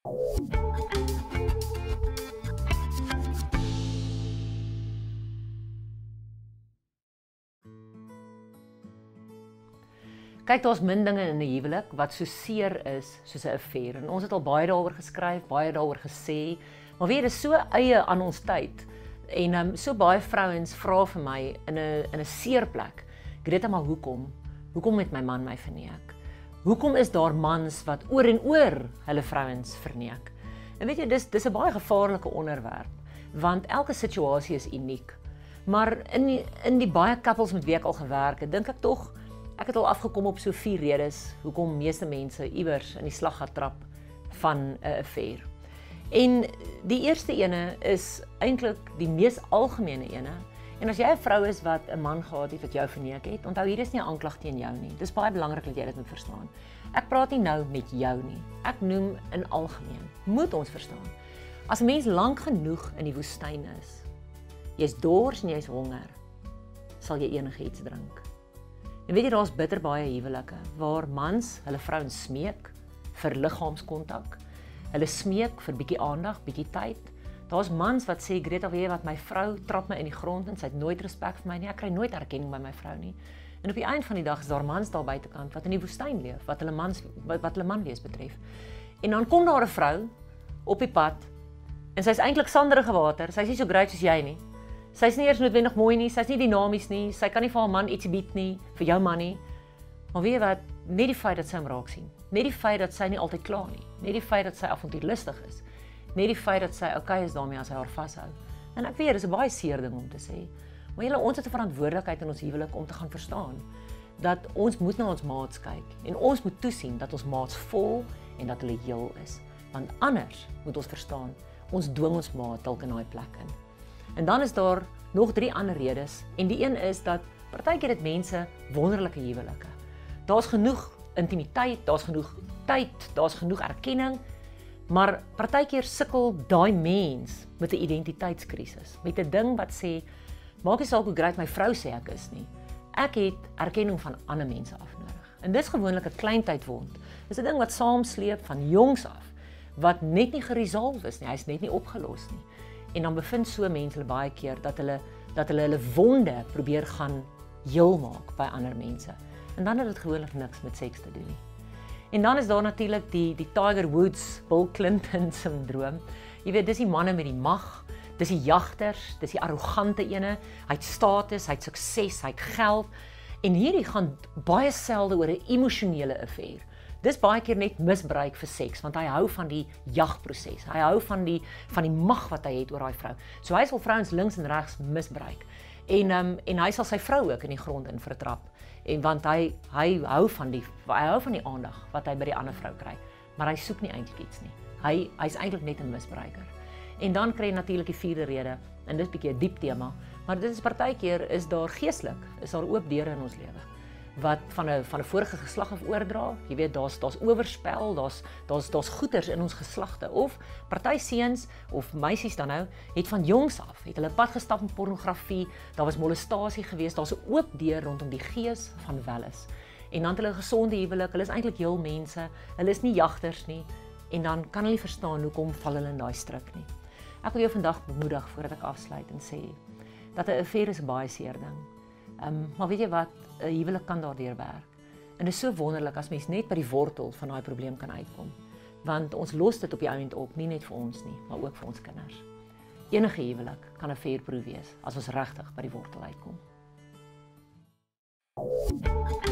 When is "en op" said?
83.64-83.76